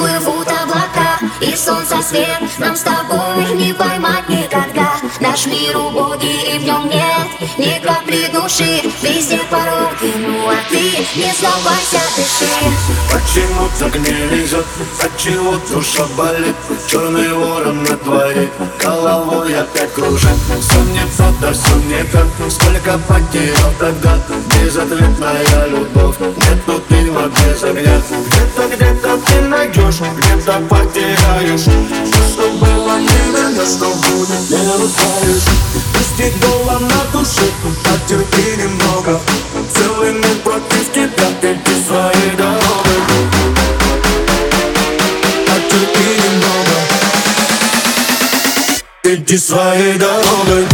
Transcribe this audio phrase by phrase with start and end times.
[0.00, 2.40] плывут облака И солнце свет.
[2.58, 4.94] Нам с тобой не поймать никогда.
[5.20, 7.20] Наш мир убогий и в нем нет
[7.58, 8.80] ни капли души.
[9.02, 10.80] Везде пороки, ну а ты
[11.16, 12.50] не сдавайся, дыши.
[13.10, 14.66] Почему так не везет,
[15.02, 16.56] отчего душа болит?
[16.88, 18.48] Черный ворон на твоей
[18.82, 20.38] головой опять кружит.
[20.60, 22.26] Все не то, да все не так.
[22.50, 24.18] Сколько потерял тогда
[24.54, 26.16] Безответная любовь?
[26.20, 27.29] Нету дыма без
[29.98, 31.60] найдешь Где-то потеряешь.
[31.60, 35.42] Все, что было, не вернешь Что будет, не узнаешь
[35.92, 37.46] Пусть гола на душе
[37.84, 39.20] Потерпи немного.
[39.74, 43.00] Целый мир против тебя Иди своей дорогой
[45.46, 46.76] Потерпи немного.
[49.02, 50.66] Иди своей дорогой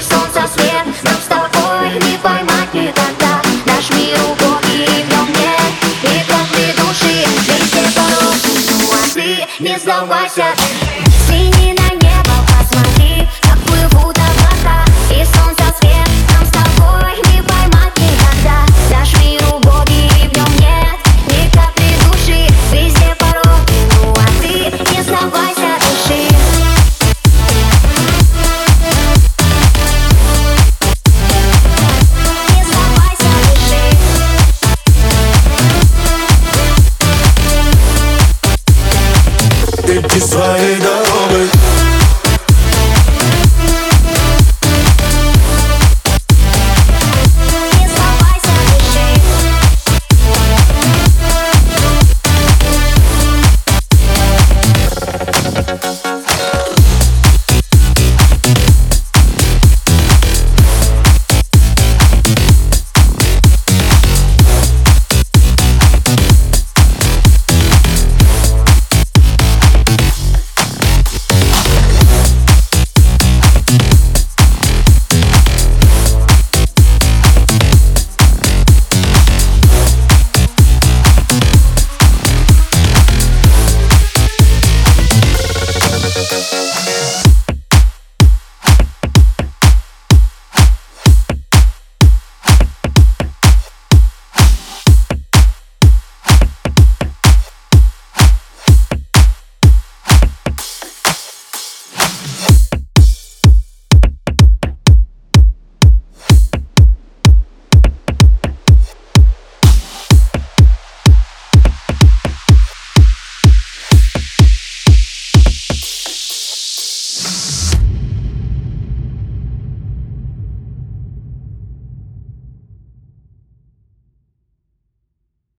[0.00, 3.42] И свет нам с тобой не поймать никогда.
[3.66, 5.72] Наш мир убогий, и в нем нет
[6.02, 7.26] ни капли души.
[7.46, 10.54] Везде пороки, ну а не сдавайся,
[40.08, 40.99] Kiswahili